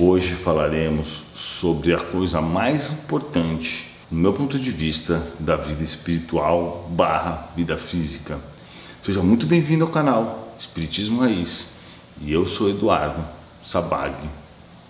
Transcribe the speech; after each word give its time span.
Hoje 0.00 0.34
falaremos 0.34 1.24
sobre 1.34 1.92
a 1.92 1.98
coisa 1.98 2.40
mais 2.40 2.92
importante, 2.92 3.90
no 4.08 4.20
meu 4.20 4.32
ponto 4.32 4.56
de 4.56 4.70
vista, 4.70 5.26
da 5.40 5.56
vida 5.56 5.82
espiritual 5.82 6.88
barra 6.90 7.48
vida 7.56 7.76
física. 7.76 8.38
Seja 9.02 9.22
muito 9.22 9.44
bem-vindo 9.44 9.84
ao 9.84 9.90
canal 9.90 10.54
Espiritismo 10.56 11.22
Raiz 11.22 11.66
e 12.20 12.32
eu 12.32 12.46
sou 12.46 12.70
Eduardo 12.70 13.24
Sabag, 13.64 14.14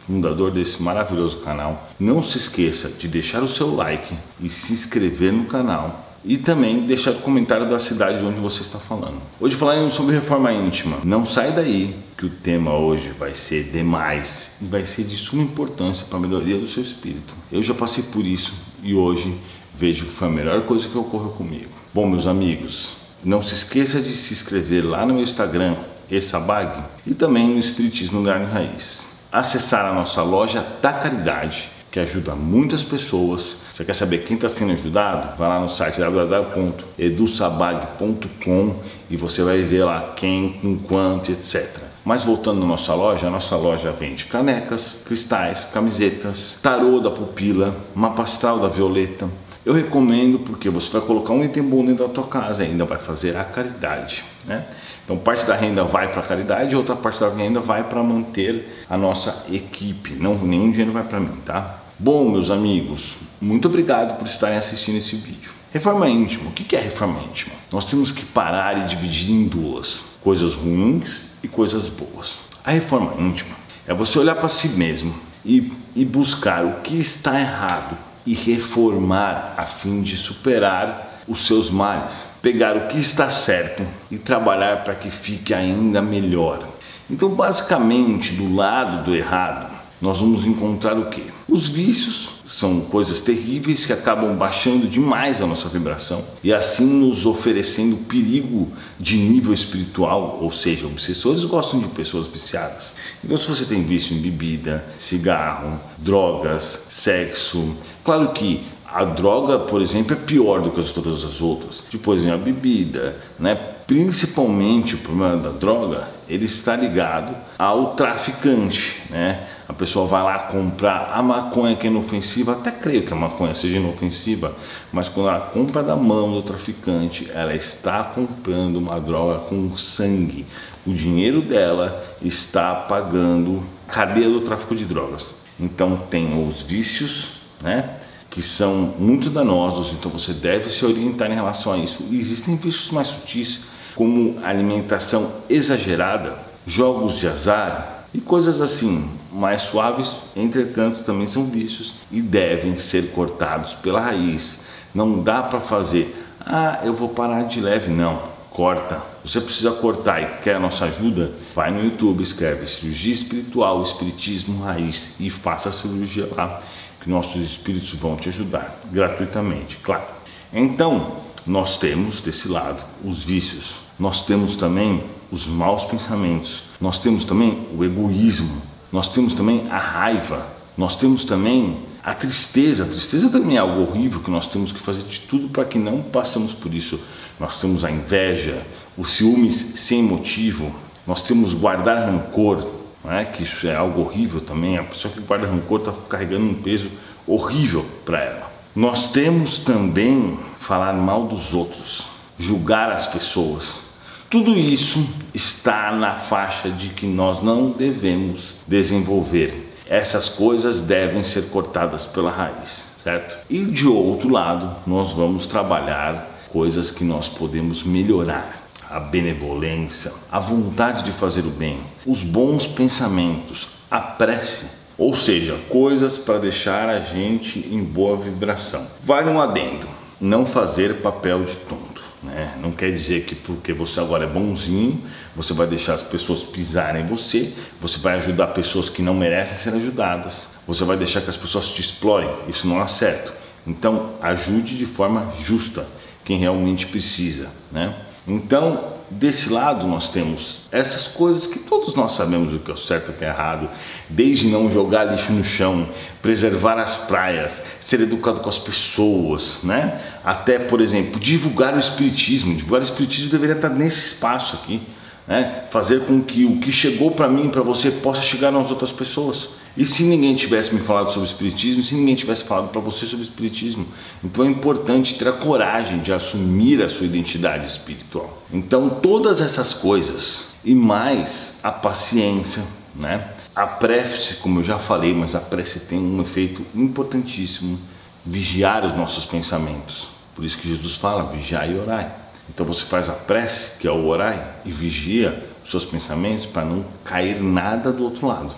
fundador 0.00 0.50
desse 0.50 0.82
maravilhoso 0.82 1.38
canal. 1.38 1.88
Não 1.98 2.22
se 2.22 2.36
esqueça 2.36 2.90
de 2.90 3.08
deixar 3.08 3.42
o 3.42 3.48
seu 3.48 3.74
like 3.74 4.14
e 4.38 4.50
se 4.50 4.74
inscrever 4.74 5.32
no 5.32 5.46
canal 5.46 6.07
e 6.24 6.36
também 6.36 6.86
deixar 6.86 7.12
o 7.12 7.20
comentário 7.20 7.68
da 7.68 7.78
cidade 7.78 8.18
de 8.18 8.24
onde 8.24 8.40
você 8.40 8.62
está 8.62 8.78
falando. 8.78 9.20
Hoje 9.40 9.56
falaremos 9.56 9.94
sobre 9.94 10.14
reforma 10.14 10.52
íntima. 10.52 10.98
Não 11.04 11.24
sai 11.24 11.52
daí 11.52 11.96
que 12.16 12.26
o 12.26 12.30
tema 12.30 12.76
hoje 12.76 13.10
vai 13.10 13.34
ser 13.34 13.64
demais 13.64 14.56
e 14.60 14.64
vai 14.64 14.84
ser 14.84 15.04
de 15.04 15.16
suma 15.16 15.42
importância 15.42 16.06
para 16.06 16.18
a 16.18 16.20
melhoria 16.20 16.58
do 16.58 16.66
seu 16.66 16.82
espírito. 16.82 17.34
Eu 17.50 17.62
já 17.62 17.74
passei 17.74 18.04
por 18.04 18.24
isso 18.24 18.54
e 18.82 18.94
hoje 18.94 19.38
vejo 19.74 20.06
que 20.06 20.12
foi 20.12 20.28
a 20.28 20.30
melhor 20.30 20.62
coisa 20.62 20.88
que 20.88 20.98
ocorreu 20.98 21.30
comigo. 21.30 21.70
Bom, 21.94 22.06
meus 22.06 22.26
amigos, 22.26 22.94
não 23.24 23.40
se 23.40 23.54
esqueça 23.54 24.00
de 24.00 24.10
se 24.10 24.34
inscrever 24.34 24.84
lá 24.84 25.06
no 25.06 25.14
meu 25.14 25.22
Instagram, 25.22 25.76
Essabag, 26.10 26.82
e 27.06 27.14
também 27.14 27.48
no 27.48 27.58
Espiritismo 27.58 28.18
Lugar 28.18 28.42
Raiz. 28.44 29.10
Acessar 29.30 29.86
a 29.86 29.94
nossa 29.94 30.22
loja 30.22 30.66
da 30.82 30.92
Caridade 30.92 31.70
que 31.90 31.98
ajuda 31.98 32.34
muitas 32.34 32.84
pessoas. 32.84 33.56
Você 33.74 33.82
quer 33.84 33.94
saber 33.94 34.24
quem 34.24 34.36
está 34.36 34.48
sendo 34.48 34.72
ajudado? 34.72 35.36
Vai 35.38 35.48
lá 35.48 35.60
no 35.60 35.68
site 35.68 35.98
www.edusabag.com 35.98 38.76
e 39.08 39.16
você 39.16 39.42
vai 39.42 39.62
ver 39.62 39.84
lá 39.84 40.12
quem, 40.14 40.52
com 40.60 40.76
quanto, 40.78 41.32
etc. 41.32 41.66
Mas 42.04 42.24
voltando 42.24 42.62
à 42.62 42.66
nossa 42.66 42.94
loja, 42.94 43.26
a 43.26 43.30
nossa 43.30 43.56
loja 43.56 43.90
vende 43.92 44.26
canecas, 44.26 44.98
cristais, 45.04 45.64
camisetas, 45.66 46.58
tarô 46.62 47.00
da 47.00 47.10
pupila, 47.10 47.76
mapa 47.94 48.22
astral 48.22 48.58
da 48.58 48.68
violeta. 48.68 49.28
Eu 49.66 49.72
recomendo 49.74 50.38
porque 50.38 50.70
você 50.70 50.90
vai 50.92 51.00
colocar 51.02 51.32
um 51.32 51.44
item 51.44 51.62
bom 51.62 51.84
dentro 51.84 52.06
da 52.06 52.12
tua 52.12 52.26
casa 52.26 52.62
ainda 52.62 52.84
vai 52.84 52.98
fazer 52.98 53.36
a 53.36 53.44
caridade, 53.44 54.24
né? 54.46 54.66
Então 55.04 55.18
parte 55.18 55.44
da 55.44 55.54
renda 55.54 55.84
vai 55.84 56.10
para 56.10 56.20
a 56.20 56.24
caridade, 56.24 56.76
outra 56.76 56.94
parte 56.94 57.20
da 57.20 57.28
renda 57.28 57.60
vai 57.60 57.84
para 57.84 58.02
manter 58.02 58.84
a 58.88 58.96
nossa 58.96 59.44
equipe. 59.50 60.12
Não 60.14 60.36
nenhum 60.38 60.70
dinheiro 60.70 60.92
vai 60.92 61.04
para 61.04 61.18
mim, 61.18 61.36
tá? 61.44 61.80
Bom, 61.98 62.30
meus 62.30 62.50
amigos, 62.50 63.16
muito 63.40 63.66
obrigado 63.68 64.16
por 64.18 64.26
estarem 64.26 64.56
assistindo 64.56 64.96
esse 64.96 65.16
vídeo. 65.16 65.52
Reforma 65.72 66.08
íntima. 66.08 66.48
O 66.48 66.52
que 66.52 66.74
é 66.74 66.80
reforma 66.80 67.20
íntima? 67.24 67.54
Nós 67.70 67.84
temos 67.84 68.10
que 68.12 68.24
parar 68.24 68.78
e 68.78 68.88
dividir 68.88 69.32
em 69.32 69.46
duas: 69.46 70.02
coisas 70.22 70.54
ruins 70.54 71.26
e 71.42 71.48
coisas 71.48 71.88
boas. 71.88 72.38
A 72.64 72.70
reforma 72.70 73.20
íntima 73.20 73.56
é 73.86 73.92
você 73.92 74.18
olhar 74.18 74.36
para 74.36 74.48
si 74.48 74.68
mesmo 74.68 75.14
e, 75.44 75.72
e 75.94 76.04
buscar 76.04 76.64
o 76.64 76.80
que 76.80 76.98
está 76.98 77.38
errado 77.38 78.07
e 78.26 78.34
reformar 78.34 79.54
a 79.56 79.64
fim 79.64 80.02
de 80.02 80.16
superar 80.16 81.22
os 81.28 81.46
seus 81.46 81.70
males, 81.70 82.28
pegar 82.40 82.76
o 82.76 82.88
que 82.88 82.98
está 82.98 83.30
certo 83.30 83.86
e 84.10 84.18
trabalhar 84.18 84.84
para 84.84 84.94
que 84.94 85.10
fique 85.10 85.52
ainda 85.52 86.00
melhor. 86.00 86.66
Então, 87.10 87.28
basicamente, 87.30 88.32
do 88.32 88.54
lado 88.54 89.04
do 89.04 89.14
errado, 89.14 89.77
nós 90.00 90.20
vamos 90.20 90.46
encontrar 90.46 90.98
o 90.98 91.06
que? 91.06 91.24
Os 91.48 91.68
vícios 91.68 92.30
são 92.46 92.80
coisas 92.80 93.20
terríveis 93.20 93.84
que 93.84 93.92
acabam 93.92 94.34
baixando 94.36 94.86
demais 94.86 95.42
a 95.42 95.46
nossa 95.46 95.68
vibração 95.68 96.24
e 96.42 96.52
assim 96.52 96.84
nos 96.84 97.26
oferecendo 97.26 97.96
perigo 97.96 98.68
de 98.98 99.18
nível 99.18 99.52
espiritual, 99.52 100.38
ou 100.40 100.50
seja, 100.50 100.86
obsessores 100.86 101.44
gostam 101.44 101.80
de 101.80 101.88
pessoas 101.88 102.26
viciadas. 102.26 102.94
Então, 103.22 103.36
se 103.36 103.48
você 103.48 103.64
tem 103.64 103.84
vício 103.84 104.16
em 104.16 104.20
bebida, 104.20 104.84
cigarro, 104.98 105.78
drogas, 105.98 106.86
sexo, 106.90 107.74
claro 108.02 108.32
que 108.32 108.62
a 108.90 109.04
droga, 109.04 109.58
por 109.58 109.82
exemplo, 109.82 110.14
é 110.14 110.16
pior 110.16 110.62
do 110.62 110.70
que 110.70 110.80
as 110.80 110.90
todas 110.90 111.22
as 111.22 111.42
outras. 111.42 111.82
Depois 111.92 112.22
vem 112.22 112.32
a 112.32 112.38
bebida, 112.38 113.18
né? 113.38 113.54
Principalmente 113.86 114.94
o 114.94 114.98
problema 114.98 115.36
da 115.36 115.50
droga, 115.50 116.08
ele 116.28 116.46
está 116.46 116.74
ligado 116.74 117.34
ao 117.58 117.94
traficante, 117.94 119.02
né? 119.10 119.46
A 119.68 119.72
pessoa 119.74 120.06
vai 120.06 120.22
lá 120.22 120.38
comprar 120.38 121.12
a 121.12 121.22
maconha 121.22 121.76
que 121.76 121.86
é 121.86 121.90
inofensiva, 121.90 122.52
até 122.52 122.70
creio 122.70 123.04
que 123.04 123.12
a 123.12 123.16
maconha 123.16 123.54
seja 123.54 123.76
inofensiva, 123.76 124.56
mas 124.90 125.10
quando 125.10 125.28
ela 125.28 125.40
compra 125.40 125.82
da 125.82 125.94
mão 125.94 126.32
do 126.32 126.42
traficante, 126.42 127.30
ela 127.34 127.54
está 127.54 128.02
comprando 128.02 128.76
uma 128.76 128.98
droga 128.98 129.40
com 129.40 129.76
sangue. 129.76 130.46
O 130.86 130.94
dinheiro 130.94 131.42
dela 131.42 132.02
está 132.22 132.74
pagando 132.74 133.62
cadeia 133.86 134.30
do 134.30 134.40
tráfico 134.40 134.74
de 134.74 134.86
drogas. 134.86 135.26
Então 135.60 135.98
tem 136.08 136.46
os 136.46 136.62
vícios, 136.62 137.32
né? 137.60 137.98
que 138.30 138.40
são 138.40 138.94
muito 138.98 139.28
danosos, 139.28 139.92
então 139.92 140.10
você 140.10 140.32
deve 140.32 140.70
se 140.70 140.84
orientar 140.84 141.30
em 141.30 141.34
relação 141.34 141.72
a 141.72 141.78
isso. 141.78 142.04
E 142.10 142.18
existem 142.18 142.56
vícios 142.56 142.90
mais 142.90 143.08
sutis, 143.08 143.60
como 143.94 144.38
alimentação 144.42 145.32
exagerada, 145.48 146.38
jogos 146.66 147.18
de 147.18 147.26
azar 147.26 147.97
e 148.12 148.20
coisas 148.20 148.60
assim, 148.60 149.10
mais 149.30 149.62
suaves, 149.62 150.16
entretanto, 150.34 151.04
também 151.04 151.26
são 151.26 151.44
vícios 151.44 151.94
e 152.10 152.22
devem 152.22 152.78
ser 152.78 153.10
cortados 153.12 153.74
pela 153.74 154.00
raiz. 154.00 154.64
Não 154.94 155.22
dá 155.22 155.42
para 155.42 155.60
fazer, 155.60 156.26
ah, 156.40 156.80
eu 156.84 156.94
vou 156.94 157.10
parar 157.10 157.42
de 157.42 157.60
leve, 157.60 157.90
não. 157.90 158.38
Corta. 158.50 159.02
Você 159.22 159.40
precisa 159.40 159.70
cortar 159.70 160.22
e 160.22 160.42
quer 160.42 160.56
a 160.56 160.58
nossa 160.58 160.86
ajuda? 160.86 161.32
Vai 161.54 161.70
no 161.70 161.84
YouTube, 161.84 162.22
escreve 162.22 162.66
cirurgia 162.66 163.12
espiritual, 163.12 163.82
espiritismo 163.82 164.62
raiz 164.62 165.14
e 165.20 165.30
faça 165.30 165.68
a 165.68 165.72
cirurgia 165.72 166.28
lá 166.34 166.60
que 167.00 167.08
nossos 167.08 167.42
espíritos 167.42 167.92
vão 167.92 168.16
te 168.16 168.30
ajudar 168.30 168.80
gratuitamente, 168.90 169.76
claro. 169.76 170.04
Então, 170.52 171.18
nós 171.46 171.76
temos 171.76 172.20
desse 172.20 172.48
lado 172.48 172.82
os 173.04 173.22
vícios, 173.22 173.76
nós 173.98 174.22
temos 174.22 174.56
também 174.56 175.04
os 175.30 175.46
maus 175.46 175.84
pensamentos, 175.84 176.62
nós 176.80 176.98
temos 176.98 177.24
também 177.24 177.66
o 177.76 177.84
egoísmo, 177.84 178.62
nós 178.90 179.08
temos 179.08 179.34
também 179.34 179.68
a 179.70 179.78
raiva, 179.78 180.46
nós 180.76 180.96
temos 180.96 181.24
também 181.24 181.78
a 182.02 182.14
tristeza. 182.14 182.84
A 182.84 182.86
tristeza 182.86 183.28
também 183.28 183.56
é 183.56 183.60
algo 183.60 183.82
horrível 183.82 184.20
que 184.20 184.30
nós 184.30 184.46
temos 184.46 184.72
que 184.72 184.80
fazer 184.80 185.02
de 185.02 185.20
tudo 185.20 185.48
para 185.48 185.64
que 185.64 185.78
não 185.78 186.00
passemos 186.00 186.54
por 186.54 186.72
isso. 186.72 186.98
Nós 187.38 187.60
temos 187.60 187.84
a 187.84 187.90
inveja, 187.90 188.62
o 188.96 189.04
ciúmes 189.04 189.74
sem 189.76 190.02
motivo, 190.02 190.74
nós 191.06 191.20
temos 191.20 191.52
guardar 191.52 192.04
rancor, 192.06 192.66
é? 193.04 193.24
que 193.24 193.42
isso 193.42 193.66
é 193.66 193.76
algo 193.76 194.00
horrível 194.00 194.40
também. 194.40 194.78
A 194.78 194.84
pessoa 194.84 195.12
que 195.12 195.20
guarda 195.20 195.46
rancor 195.46 195.80
está 195.80 195.92
carregando 196.08 196.46
um 196.46 196.54
peso 196.54 196.90
horrível 197.26 197.84
para 198.04 198.20
ela. 198.22 198.52
Nós 198.74 199.10
temos 199.10 199.58
também 199.58 200.38
falar 200.58 200.92
mal 200.92 201.26
dos 201.26 201.52
outros, 201.52 202.08
julgar 202.38 202.92
as 202.92 203.06
pessoas. 203.06 203.87
Tudo 204.30 204.58
isso 204.58 205.08
está 205.32 205.90
na 205.90 206.16
faixa 206.16 206.68
de 206.68 206.90
que 206.90 207.06
nós 207.06 207.42
não 207.42 207.70
devemos 207.70 208.54
desenvolver. 208.66 209.72
Essas 209.88 210.28
coisas 210.28 210.82
devem 210.82 211.24
ser 211.24 211.48
cortadas 211.48 212.04
pela 212.04 212.30
raiz, 212.30 212.84
certo? 213.02 213.38
E 213.48 213.64
de 213.64 213.88
outro 213.88 214.28
lado, 214.28 214.76
nós 214.86 215.14
vamos 215.14 215.46
trabalhar 215.46 216.46
coisas 216.52 216.90
que 216.90 217.02
nós 217.04 217.26
podemos 217.26 217.82
melhorar 217.82 218.68
a 218.90 219.00
benevolência, 219.00 220.12
a 220.30 220.38
vontade 220.38 221.04
de 221.04 221.12
fazer 221.12 221.46
o 221.46 221.50
bem, 221.50 221.78
os 222.04 222.22
bons 222.22 222.66
pensamentos, 222.66 223.66
a 223.90 223.98
prece, 223.98 224.66
ou 224.98 225.16
seja, 225.16 225.58
coisas 225.70 226.18
para 226.18 226.38
deixar 226.38 226.90
a 226.90 227.00
gente 227.00 227.60
em 227.60 227.82
boa 227.82 228.18
vibração. 228.18 228.88
Vale 229.02 229.30
um 229.30 229.40
adendo: 229.40 229.88
não 230.20 230.44
fazer 230.44 231.00
papel 231.00 231.44
de 231.44 231.54
tonto. 231.54 231.87
Né? 232.22 232.56
Não 232.60 232.72
quer 232.72 232.90
dizer 232.90 233.24
que 233.24 233.34
porque 233.34 233.72
você 233.72 234.00
agora 234.00 234.24
é 234.24 234.26
bonzinho, 234.26 235.02
você 235.36 235.52
vai 235.52 235.66
deixar 235.66 235.94
as 235.94 236.02
pessoas 236.02 236.42
pisarem 236.42 237.02
em 237.02 237.06
você, 237.06 237.52
você 237.80 237.98
vai 237.98 238.16
ajudar 238.16 238.48
pessoas 238.48 238.88
que 238.88 239.02
não 239.02 239.14
merecem 239.14 239.56
ser 239.56 239.74
ajudadas, 239.74 240.48
você 240.66 240.84
vai 240.84 240.96
deixar 240.96 241.20
que 241.20 241.30
as 241.30 241.36
pessoas 241.36 241.68
te 241.70 241.80
explorem. 241.80 242.30
Isso 242.48 242.66
não 242.66 242.82
é 242.82 242.88
certo. 242.88 243.32
Então, 243.66 244.14
ajude 244.20 244.76
de 244.76 244.86
forma 244.86 245.32
justa 245.40 245.86
quem 246.24 246.38
realmente 246.38 246.86
precisa. 246.86 247.50
Né? 247.70 247.94
Então, 248.26 248.97
desse 249.10 249.48
lado 249.50 249.86
nós 249.86 250.08
temos 250.08 250.60
essas 250.70 251.06
coisas 251.06 251.46
que 251.46 251.58
todos 251.58 251.94
nós 251.94 252.12
sabemos 252.12 252.52
o 252.52 252.58
que 252.58 252.70
é 252.70 252.76
certo 252.76 253.10
e 253.10 253.14
o 253.14 253.16
que 253.16 253.24
é 253.24 253.28
errado, 253.28 253.68
desde 254.08 254.48
não 254.48 254.70
jogar 254.70 255.04
lixo 255.04 255.32
no 255.32 255.42
chão, 255.42 255.88
preservar 256.20 256.78
as 256.78 256.96
praias, 256.96 257.60
ser 257.80 258.00
educado 258.00 258.40
com 258.40 258.48
as 258.48 258.58
pessoas, 258.58 259.58
né? 259.62 260.00
Até, 260.24 260.58
por 260.58 260.80
exemplo, 260.80 261.18
divulgar 261.18 261.74
o 261.74 261.78
espiritismo. 261.78 262.54
Divulgar 262.54 262.80
o 262.82 262.84
espiritismo 262.84 263.30
deveria 263.30 263.56
estar 263.56 263.70
nesse 263.70 264.08
espaço 264.08 264.56
aqui 264.56 264.82
né? 265.28 265.64
fazer 265.70 266.06
com 266.06 266.22
que 266.22 266.46
o 266.46 266.58
que 266.58 266.72
chegou 266.72 267.10
para 267.10 267.28
mim, 267.28 267.50
para 267.50 267.60
você, 267.60 267.90
possa 267.90 268.22
chegar 268.22 268.50
nas 268.50 268.70
outras 268.70 268.90
pessoas. 268.90 269.50
E 269.76 269.84
se 269.86 270.02
ninguém 270.02 270.34
tivesse 270.34 270.74
me 270.74 270.80
falado 270.80 271.12
sobre 271.12 271.28
espiritismo, 271.28 271.82
se 271.82 271.94
ninguém 271.94 272.16
tivesse 272.16 272.42
falado 272.42 272.68
para 272.70 272.80
você 272.80 273.06
sobre 273.06 273.24
espiritismo, 273.24 273.86
então 274.24 274.44
é 274.44 274.48
importante 274.48 275.16
ter 275.16 275.28
a 275.28 275.32
coragem 275.32 276.00
de 276.00 276.12
assumir 276.12 276.82
a 276.82 276.88
sua 276.88 277.06
identidade 277.06 277.68
espiritual. 277.68 278.42
Então 278.52 278.88
todas 278.88 279.40
essas 279.40 279.74
coisas 279.74 280.46
e 280.64 280.74
mais 280.74 281.54
a 281.62 281.70
paciência, 281.70 282.64
né? 282.94 283.28
A 283.54 283.66
prece, 283.66 284.34
como 284.36 284.60
eu 284.60 284.64
já 284.64 284.78
falei, 284.78 285.12
mas 285.12 285.34
a 285.34 285.40
prece 285.40 285.80
tem 285.80 285.98
um 285.98 286.20
efeito 286.22 286.64
importantíssimo, 286.74 287.78
vigiar 288.24 288.84
os 288.84 288.96
nossos 288.96 289.24
pensamentos. 289.24 290.08
Por 290.34 290.44
isso 290.44 290.58
que 290.58 290.68
Jesus 290.68 290.94
fala, 290.94 291.24
vigiai 291.24 291.72
e 291.72 291.78
orai. 291.78 292.10
Então 292.48 292.64
você 292.64 292.84
faz 292.84 293.08
a 293.08 293.12
prece, 293.12 293.78
que 293.78 293.86
é 293.86 293.90
o 293.90 294.06
orai, 294.06 294.44
e 294.64 294.72
vigia 294.72 295.46
os 295.64 295.70
seus 295.70 295.84
pensamentos 295.84 296.46
para 296.46 296.64
não 296.64 296.84
cair 297.04 297.40
nada 297.40 297.92
do 297.92 298.04
outro 298.04 298.26
lado, 298.26 298.54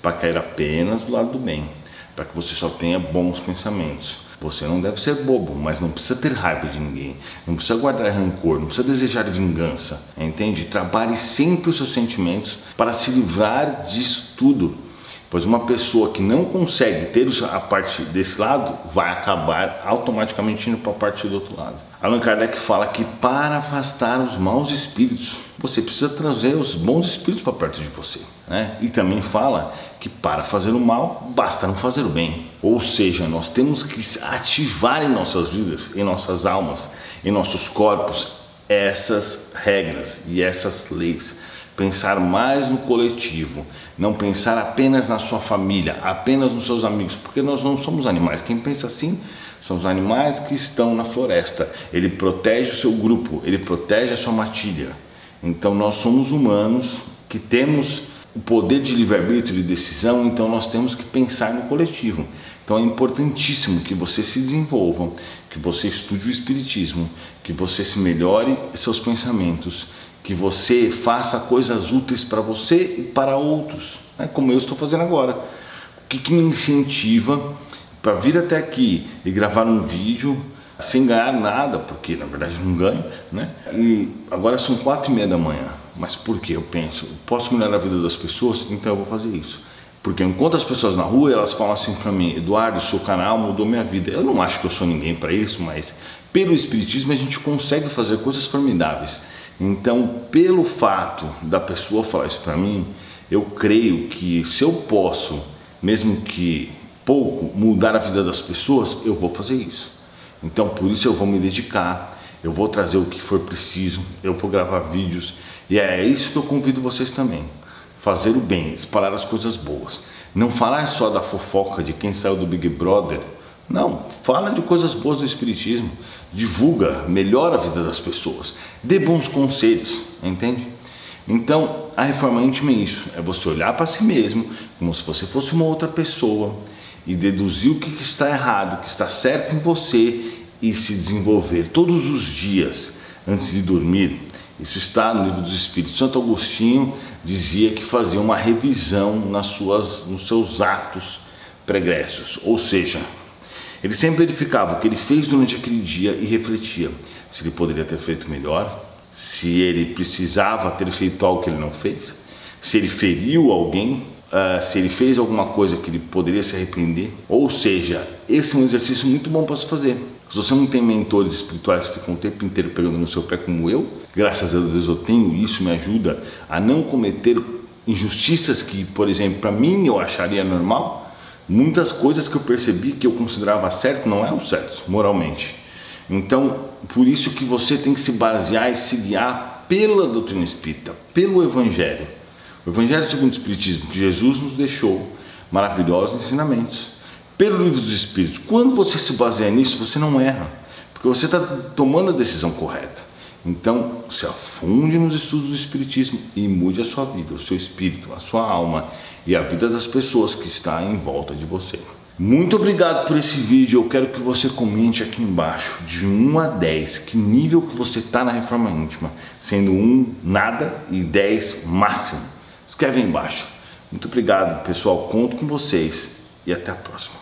para 0.00 0.12
cair 0.12 0.36
apenas 0.36 1.02
do 1.02 1.12
lado 1.12 1.32
do 1.32 1.38
bem, 1.38 1.68
para 2.16 2.24
que 2.24 2.34
você 2.34 2.54
só 2.54 2.68
tenha 2.68 2.98
bons 2.98 3.38
pensamentos. 3.38 4.24
Você 4.40 4.66
não 4.66 4.80
deve 4.80 5.00
ser 5.00 5.14
bobo, 5.14 5.54
mas 5.54 5.80
não 5.80 5.90
precisa 5.90 6.16
ter 6.16 6.32
raiva 6.32 6.66
de 6.68 6.78
ninguém, 6.78 7.16
não 7.46 7.54
precisa 7.54 7.78
guardar 7.78 8.12
rancor, 8.12 8.58
não 8.58 8.66
precisa 8.66 8.86
desejar 8.86 9.24
vingança, 9.24 10.02
entende? 10.18 10.64
Trabalhe 10.64 11.16
sempre 11.16 11.70
os 11.70 11.76
seus 11.76 11.94
sentimentos 11.94 12.58
para 12.76 12.92
se 12.92 13.10
livrar 13.10 13.86
disso 13.86 14.34
tudo. 14.36 14.76
Pois 15.30 15.44
uma 15.44 15.60
pessoa 15.60 16.10
que 16.10 16.22
não 16.22 16.44
consegue 16.44 17.06
ter 17.06 17.26
a 17.44 17.58
parte 17.58 18.02
desse 18.02 18.40
lado 18.40 18.78
vai 18.92 19.10
acabar 19.10 19.82
automaticamente 19.84 20.70
indo 20.70 20.78
para 20.78 20.92
a 20.92 20.94
parte 20.94 21.26
do 21.26 21.34
outro 21.34 21.56
lado. 21.56 21.76
Allan 22.00 22.20
Kardec 22.20 22.58
fala 22.58 22.86
que 22.86 23.04
para 23.04 23.56
afastar 23.56 24.20
os 24.20 24.36
maus 24.36 24.70
espíritos, 24.70 25.38
você 25.58 25.80
precisa 25.80 26.08
trazer 26.08 26.54
os 26.54 26.74
bons 26.74 27.06
espíritos 27.06 27.42
para 27.42 27.52
perto 27.54 27.80
de 27.80 27.88
você. 27.88 28.20
Né? 28.46 28.76
E 28.82 28.88
também 28.88 29.22
fala 29.22 29.72
que 29.98 30.08
para 30.08 30.44
fazer 30.44 30.70
o 30.70 30.78
mal, 30.78 31.26
basta 31.34 31.66
não 31.66 31.74
fazer 31.74 32.02
o 32.02 32.10
bem. 32.10 32.50
Ou 32.62 32.80
seja, 32.80 33.26
nós 33.26 33.48
temos 33.48 33.82
que 33.82 34.02
ativar 34.22 35.02
em 35.02 35.08
nossas 35.08 35.48
vidas, 35.48 35.90
em 35.96 36.04
nossas 36.04 36.44
almas, 36.44 36.90
em 37.24 37.30
nossos 37.30 37.68
corpos, 37.68 38.32
essas 38.68 39.38
regras 39.54 40.18
e 40.26 40.42
essas 40.42 40.90
leis 40.90 41.34
pensar 41.76 42.20
mais 42.20 42.68
no 42.68 42.78
coletivo, 42.78 43.66
não 43.98 44.12
pensar 44.12 44.56
apenas 44.58 45.08
na 45.08 45.18
sua 45.18 45.40
família, 45.40 45.98
apenas 46.02 46.52
nos 46.52 46.66
seus 46.66 46.84
amigos, 46.84 47.16
porque 47.16 47.42
nós 47.42 47.62
não 47.62 47.76
somos 47.76 48.06
animais. 48.06 48.42
Quem 48.42 48.58
pensa 48.58 48.86
assim 48.86 49.18
são 49.60 49.76
os 49.76 49.86
animais 49.86 50.38
que 50.38 50.54
estão 50.54 50.94
na 50.94 51.04
floresta. 51.04 51.70
Ele 51.92 52.08
protege 52.08 52.72
o 52.72 52.76
seu 52.76 52.92
grupo, 52.92 53.42
ele 53.44 53.58
protege 53.58 54.12
a 54.12 54.16
sua 54.16 54.32
matilha. 54.32 54.92
Então 55.42 55.74
nós 55.74 55.96
somos 55.96 56.30
humanos 56.30 57.00
que 57.28 57.38
temos 57.38 58.02
o 58.34 58.40
poder 58.40 58.82
de 58.82 58.94
livre-arbítrio 58.94 59.58
e 59.58 59.62
de 59.62 59.68
decisão, 59.68 60.26
então 60.26 60.48
nós 60.48 60.66
temos 60.66 60.94
que 60.94 61.04
pensar 61.04 61.54
no 61.54 61.62
coletivo. 61.62 62.26
Então 62.64 62.78
é 62.78 62.80
importantíssimo 62.80 63.80
que 63.80 63.94
você 63.94 64.22
se 64.22 64.40
desenvolva, 64.40 65.12
que 65.50 65.58
você 65.58 65.86
estude 65.86 66.26
o 66.26 66.30
espiritismo, 66.30 67.08
que 67.42 67.52
você 67.52 67.84
se 67.84 67.98
melhore 67.98 68.58
seus 68.74 68.98
pensamentos, 68.98 69.86
que 70.24 70.32
você 70.32 70.90
faça 70.90 71.38
coisas 71.38 71.92
úteis 71.92 72.24
para 72.24 72.40
você 72.40 72.96
e 72.98 73.02
para 73.02 73.36
outros, 73.36 74.00
né? 74.18 74.26
como 74.26 74.50
eu 74.50 74.56
estou 74.56 74.76
fazendo 74.76 75.02
agora. 75.02 75.32
O 75.34 76.08
que, 76.08 76.18
que 76.18 76.32
me 76.32 76.42
incentiva 76.42 77.54
para 78.02 78.14
vir 78.14 78.38
até 78.38 78.56
aqui 78.56 79.06
e 79.22 79.30
gravar 79.30 79.66
um 79.66 79.82
vídeo 79.82 80.42
sem 80.80 81.06
ganhar 81.06 81.32
nada, 81.32 81.78
porque 81.78 82.16
na 82.16 82.24
verdade 82.24 82.58
não 82.58 82.74
ganho, 82.74 83.04
né? 83.30 83.50
E 83.72 84.08
agora 84.30 84.58
são 84.58 84.76
quatro 84.76 85.12
e 85.12 85.14
meia 85.14 85.28
da 85.28 85.38
manhã. 85.38 85.68
Mas 85.94 86.16
por 86.16 86.40
que 86.40 86.54
eu 86.54 86.62
penso? 86.62 87.06
Posso 87.24 87.54
melhorar 87.54 87.76
a 87.76 87.80
vida 87.80 88.00
das 88.02 88.16
pessoas? 88.16 88.66
Então 88.70 88.92
eu 88.92 88.96
vou 88.96 89.06
fazer 89.06 89.28
isso. 89.28 89.62
Porque 90.02 90.24
enquanto 90.24 90.56
as 90.56 90.64
pessoas 90.64 90.96
na 90.96 91.02
rua 91.02 91.32
elas 91.32 91.52
falam 91.52 91.72
assim 91.74 91.94
para 91.94 92.10
mim, 92.10 92.34
Eduardo, 92.36 92.80
seu 92.80 92.98
canal 92.98 93.38
mudou 93.38 93.64
minha 93.64 93.84
vida. 93.84 94.10
Eu 94.10 94.24
não 94.24 94.42
acho 94.42 94.58
que 94.58 94.66
eu 94.66 94.70
sou 94.70 94.86
ninguém 94.86 95.14
para 95.14 95.32
isso, 95.32 95.62
mas 95.62 95.94
pelo 96.32 96.52
espiritismo 96.52 97.12
a 97.12 97.16
gente 97.16 97.38
consegue 97.38 97.88
fazer 97.88 98.18
coisas 98.18 98.46
formidáveis. 98.46 99.20
Então, 99.60 100.22
pelo 100.30 100.64
fato 100.64 101.26
da 101.42 101.60
pessoa 101.60 102.02
falar 102.02 102.26
isso 102.26 102.40
para 102.40 102.56
mim, 102.56 102.86
eu 103.30 103.42
creio 103.42 104.08
que 104.08 104.44
se 104.44 104.62
eu 104.62 104.72
posso, 104.72 105.42
mesmo 105.82 106.22
que 106.22 106.72
pouco, 107.04 107.56
mudar 107.56 107.94
a 107.94 107.98
vida 107.98 108.24
das 108.24 108.40
pessoas, 108.40 108.96
eu 109.04 109.14
vou 109.14 109.28
fazer 109.28 109.54
isso. 109.54 109.90
Então, 110.42 110.68
por 110.68 110.90
isso 110.90 111.06
eu 111.06 111.14
vou 111.14 111.26
me 111.26 111.38
dedicar, 111.38 112.20
eu 112.42 112.52
vou 112.52 112.68
trazer 112.68 112.98
o 112.98 113.04
que 113.04 113.20
for 113.20 113.40
preciso, 113.40 114.02
eu 114.22 114.34
vou 114.34 114.50
gravar 114.50 114.80
vídeos 114.80 115.34
e 115.68 115.78
é 115.78 116.04
isso 116.04 116.30
que 116.30 116.36
eu 116.36 116.42
convido 116.42 116.80
vocês 116.80 117.10
também. 117.10 117.44
Fazer 117.98 118.30
o 118.30 118.40
bem, 118.40 118.74
espalhar 118.74 119.14
as 119.14 119.24
coisas 119.24 119.56
boas. 119.56 120.00
Não 120.34 120.50
falar 120.50 120.86
só 120.86 121.08
da 121.08 121.20
fofoca 121.20 121.82
de 121.82 121.92
quem 121.92 122.12
saiu 122.12 122.36
do 122.36 122.46
Big 122.46 122.68
Brother 122.68 123.20
não, 123.68 124.06
fala 124.22 124.50
de 124.50 124.60
coisas 124.62 124.94
boas 124.94 125.18
do 125.18 125.24
Espiritismo, 125.24 125.90
divulga, 126.32 127.04
melhora 127.08 127.56
a 127.56 127.58
vida 127.58 127.82
das 127.82 127.98
pessoas, 127.98 128.54
dê 128.82 128.98
bons 128.98 129.26
conselhos, 129.26 130.02
entende? 130.22 130.68
Então, 131.26 131.86
a 131.96 132.02
reforma 132.02 132.42
íntima 132.42 132.70
é 132.70 132.74
isso: 132.74 133.04
é 133.16 133.22
você 133.22 133.48
olhar 133.48 133.72
para 133.74 133.86
si 133.86 134.04
mesmo 134.04 134.50
como 134.78 134.94
se 134.94 135.02
você 135.02 135.26
fosse 135.26 135.52
uma 135.54 135.64
outra 135.64 135.88
pessoa 135.88 136.56
e 137.06 137.14
deduzir 137.14 137.72
o 137.72 137.78
que 137.78 137.90
está 138.02 138.28
errado, 138.28 138.74
o 138.74 138.82
que 138.82 138.88
está 138.88 139.08
certo 139.08 139.54
em 139.54 139.58
você 139.58 140.32
e 140.60 140.74
se 140.74 140.94
desenvolver 140.94 141.68
todos 141.68 142.06
os 142.06 142.22
dias 142.22 142.90
antes 143.26 143.50
de 143.50 143.62
dormir. 143.62 144.28
Isso 144.60 144.78
está 144.78 145.12
no 145.12 145.24
livro 145.24 145.42
dos 145.42 145.52
Espíritos. 145.52 145.98
Santo 145.98 146.20
Agostinho 146.20 146.94
dizia 147.24 147.72
que 147.72 147.84
fazia 147.84 148.20
uma 148.20 148.36
revisão 148.36 149.18
nas 149.18 149.46
suas, 149.46 150.06
nos 150.06 150.28
seus 150.28 150.60
atos 150.60 151.20
pregressos, 151.66 152.38
ou 152.42 152.56
seja, 152.58 153.00
ele 153.84 153.94
sempre 153.94 154.24
verificava 154.24 154.76
o 154.76 154.80
que 154.80 154.88
ele 154.88 154.96
fez 154.96 155.28
durante 155.28 155.56
aquele 155.56 155.80
dia 155.80 156.12
e 156.12 156.24
refletia 156.24 156.90
se 157.30 157.42
ele 157.42 157.50
poderia 157.50 157.84
ter 157.84 157.98
feito 157.98 158.30
melhor, 158.30 158.82
se 159.12 159.60
ele 159.60 159.92
precisava 159.92 160.70
ter 160.70 160.90
feito 160.90 161.24
algo 161.26 161.42
que 161.42 161.50
ele 161.50 161.58
não 161.58 161.70
fez, 161.70 162.14
se 162.62 162.78
ele 162.78 162.88
feriu 162.88 163.52
alguém, 163.52 164.04
uh, 164.32 164.62
se 164.62 164.78
ele 164.78 164.88
fez 164.88 165.18
alguma 165.18 165.46
coisa 165.46 165.76
que 165.76 165.90
ele 165.90 165.98
poderia 165.98 166.42
se 166.42 166.56
arrepender. 166.56 167.12
Ou 167.28 167.50
seja, 167.50 168.08
esse 168.28 168.56
é 168.56 168.58
um 168.58 168.64
exercício 168.64 169.06
muito 169.06 169.28
bom 169.28 169.44
para 169.44 169.56
se 169.56 169.66
fazer. 169.66 169.96
Se 170.30 170.36
você 170.36 170.54
não 170.54 170.66
tem 170.66 170.80
mentores 170.80 171.34
espirituais 171.34 171.86
que 171.86 171.94
ficam 171.98 172.14
o 172.14 172.16
tempo 172.16 172.44
inteiro 172.44 172.70
pegando 172.70 172.96
no 172.96 173.06
seu 173.06 173.22
pé 173.22 173.36
como 173.36 173.68
eu, 173.68 173.86
graças 174.16 174.54
a 174.54 174.58
Deus 174.58 174.88
eu 174.88 174.96
tenho, 174.96 175.34
e 175.34 175.44
isso 175.44 175.62
me 175.62 175.70
ajuda 175.72 176.22
a 176.48 176.58
não 176.58 176.82
cometer 176.82 177.38
injustiças 177.86 178.62
que, 178.62 178.84
por 178.84 179.08
exemplo, 179.08 179.40
para 179.40 179.52
mim 179.52 179.86
eu 179.86 180.00
acharia 180.00 180.42
normal, 180.42 181.03
muitas 181.48 181.92
coisas 181.92 182.28
que 182.28 182.36
eu 182.36 182.40
percebi 182.40 182.92
que 182.92 183.06
eu 183.06 183.12
considerava 183.12 183.70
certo 183.70 184.08
não 184.08 184.24
eram 184.24 184.40
certos 184.40 184.82
moralmente. 184.86 185.56
Então, 186.08 186.66
por 186.88 187.06
isso 187.06 187.30
que 187.30 187.44
você 187.44 187.76
tem 187.76 187.94
que 187.94 188.00
se 188.00 188.12
basear 188.12 188.72
e 188.72 188.76
se 188.76 188.96
guiar 188.96 189.64
pela 189.68 190.06
doutrina 190.06 190.44
espírita, 190.44 190.94
pelo 191.12 191.42
evangelho. 191.42 192.06
O 192.66 192.70
evangelho 192.70 193.08
segundo 193.10 193.30
o 193.30 193.36
espiritismo 193.36 193.86
que 193.86 193.98
Jesus 193.98 194.40
nos 194.40 194.52
deixou 194.52 195.12
maravilhosos 195.50 196.22
ensinamentos. 196.22 196.90
Pelo 197.36 197.64
livro 197.64 197.80
dos 197.80 197.92
espíritos. 197.92 198.38
Quando 198.38 198.74
você 198.74 198.98
se 198.98 199.14
baseia 199.14 199.50
nisso, 199.50 199.78
você 199.78 199.98
não 199.98 200.20
erra, 200.20 200.48
porque 200.92 201.08
você 201.08 201.26
está 201.26 201.40
tomando 201.40 202.10
a 202.10 202.12
decisão 202.12 202.50
correta. 202.50 203.02
Então, 203.44 204.04
se 204.08 204.24
afunde 204.24 204.98
nos 204.98 205.14
estudos 205.14 205.48
do 205.48 205.54
Espiritismo 205.54 206.18
e 206.34 206.48
mude 206.48 206.80
a 206.80 206.84
sua 206.84 207.04
vida, 207.04 207.34
o 207.34 207.38
seu 207.38 207.56
espírito, 207.56 208.10
a 208.14 208.20
sua 208.20 208.42
alma 208.42 208.88
e 209.26 209.34
a 209.34 209.42
vida 209.42 209.68
das 209.68 209.86
pessoas 209.86 210.34
que 210.34 210.46
está 210.46 210.82
em 210.82 210.96
volta 210.96 211.34
de 211.34 211.44
você. 211.44 211.78
Muito 212.18 212.54
obrigado 212.54 213.08
por 213.08 213.16
esse 213.16 213.36
vídeo. 213.36 213.80
Eu 213.80 213.88
quero 213.88 214.08
que 214.08 214.20
você 214.20 214.48
comente 214.48 215.02
aqui 215.02 215.20
embaixo, 215.20 215.82
de 215.84 216.06
1 216.06 216.38
a 216.38 216.46
10, 216.46 217.00
que 217.00 217.16
nível 217.16 217.62
que 217.62 217.74
você 217.74 217.98
está 217.98 218.24
na 218.24 218.30
reforma 218.30 218.70
íntima, 218.70 219.10
sendo 219.40 219.72
1 219.72 220.14
nada 220.22 220.84
e 220.90 221.02
10 221.02 221.64
máximo. 221.66 222.20
Escreve 222.68 223.00
aí 223.00 223.08
embaixo. 223.08 223.48
Muito 223.90 224.06
obrigado, 224.06 224.64
pessoal. 224.64 225.08
Conto 225.08 225.36
com 225.36 225.46
vocês 225.46 226.10
e 226.46 226.52
até 226.52 226.70
a 226.70 226.74
próxima. 226.74 227.16